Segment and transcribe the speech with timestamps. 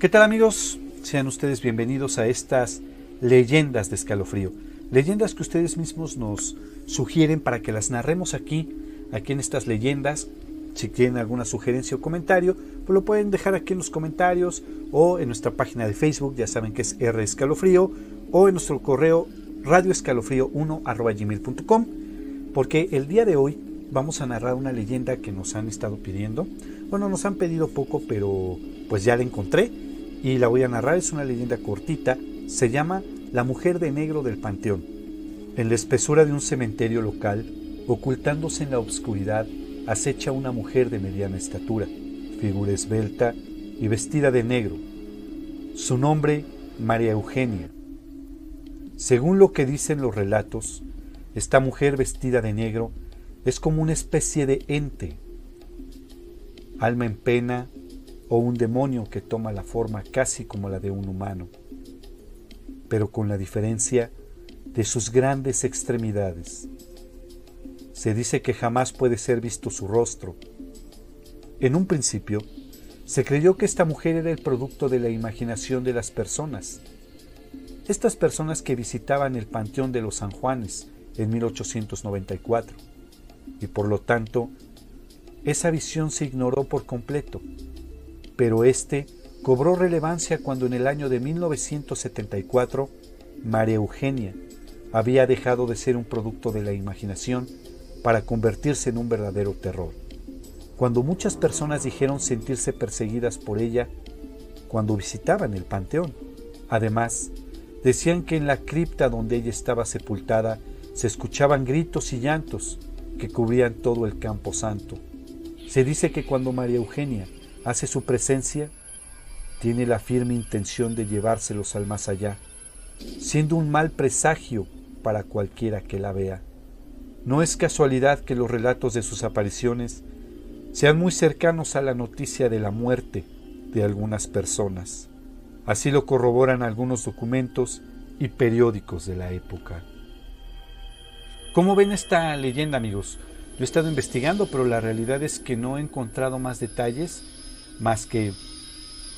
[0.00, 0.78] ¿Qué tal amigos?
[1.02, 2.80] Sean ustedes bienvenidos a estas
[3.20, 4.50] leyendas de escalofrío.
[4.90, 6.56] Leyendas que ustedes mismos nos
[6.86, 8.68] sugieren para que las narremos aquí,
[9.12, 10.26] aquí en estas leyendas.
[10.74, 14.62] Si tienen alguna sugerencia o comentario, pues lo pueden dejar aquí en los comentarios
[14.92, 17.90] o en nuestra página de Facebook, ya saben que es R Escalofrío,
[18.32, 19.28] o en nuestro correo
[19.62, 21.86] radioescalofrío1
[22.52, 23.56] porque el día de hoy
[23.92, 26.46] vamos a narrar una leyenda que nos han estado pidiendo.
[26.88, 29.70] Bueno, nos han pedido poco, pero pues ya la encontré
[30.22, 30.98] y la voy a narrar.
[30.98, 32.16] Es una leyenda cortita.
[32.48, 34.84] Se llama La mujer de negro del panteón.
[35.56, 37.44] En la espesura de un cementerio local,
[37.86, 39.46] ocultándose en la oscuridad,
[39.86, 41.86] acecha una mujer de mediana estatura,
[42.40, 44.76] figura esbelta y vestida de negro.
[45.74, 46.44] Su nombre,
[46.78, 47.70] María Eugenia.
[48.96, 50.82] Según lo que dicen los relatos,
[51.34, 52.90] esta mujer vestida de negro
[53.44, 55.16] es como una especie de ente,
[56.78, 57.68] alma en pena
[58.28, 61.48] o un demonio que toma la forma casi como la de un humano,
[62.88, 64.10] pero con la diferencia
[64.66, 66.68] de sus grandes extremidades.
[68.00, 70.34] Se dice que jamás puede ser visto su rostro.
[71.60, 72.40] En un principio,
[73.04, 76.80] se creyó que esta mujer era el producto de la imaginación de las personas.
[77.88, 82.74] Estas personas que visitaban el Panteón de los San Juanes en 1894.
[83.60, 84.48] Y por lo tanto,
[85.44, 87.42] esa visión se ignoró por completo
[88.40, 89.04] pero este
[89.42, 92.88] cobró relevancia cuando en el año de 1974
[93.44, 94.34] María Eugenia
[94.92, 97.46] había dejado de ser un producto de la imaginación
[98.02, 99.92] para convertirse en un verdadero terror.
[100.76, 103.88] Cuando muchas personas dijeron sentirse perseguidas por ella
[104.68, 106.14] cuando visitaban el panteón.
[106.68, 107.30] Además,
[107.82, 110.60] decían que en la cripta donde ella estaba sepultada
[110.94, 112.78] se escuchaban gritos y llantos
[113.18, 114.96] que cubrían todo el campo santo.
[115.68, 117.26] Se dice que cuando María Eugenia
[117.64, 118.70] hace su presencia,
[119.60, 122.38] tiene la firme intención de llevárselos al más allá,
[123.18, 124.66] siendo un mal presagio
[125.02, 126.42] para cualquiera que la vea.
[127.24, 130.04] No es casualidad que los relatos de sus apariciones
[130.72, 133.24] sean muy cercanos a la noticia de la muerte
[133.72, 135.08] de algunas personas.
[135.66, 137.82] Así lo corroboran algunos documentos
[138.18, 139.82] y periódicos de la época.
[141.52, 143.18] ¿Cómo ven esta leyenda, amigos?
[143.58, 147.24] Yo he estado investigando, pero la realidad es que no he encontrado más detalles
[147.80, 148.32] más que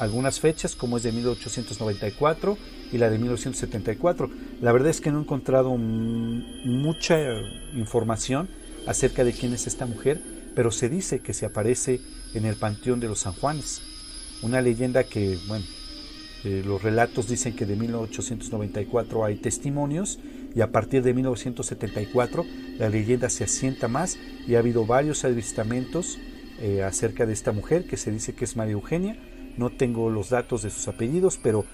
[0.02, 2.58] algunas fechas, como es de 1894
[2.92, 4.30] y la de 1974.
[4.60, 7.16] La verdad es que no he encontrado mucha
[7.74, 8.48] información
[8.86, 10.20] acerca de quién es esta mujer,
[10.56, 12.00] pero se dice que se aparece
[12.34, 13.80] en el Panteón de los San Juanes.
[14.42, 15.64] Una leyenda que, bueno,
[16.44, 20.18] eh, los relatos dicen que de 1894 hay testimonios
[20.54, 22.44] y a partir de 1974
[22.78, 26.18] la leyenda se asienta más y ha habido varios avistamientos
[26.60, 29.16] eh, acerca de esta mujer que se dice que es María Eugenia.
[29.56, 31.64] No tengo los datos de sus apellidos, pero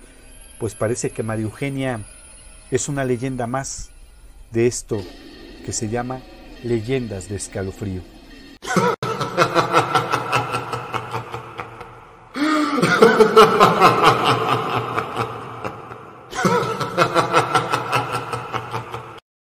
[0.59, 2.01] pues parece que María Eugenia
[2.71, 3.91] es una leyenda más
[4.51, 5.01] de esto
[5.65, 6.21] que se llama
[6.63, 8.03] leyendas de escalofrío.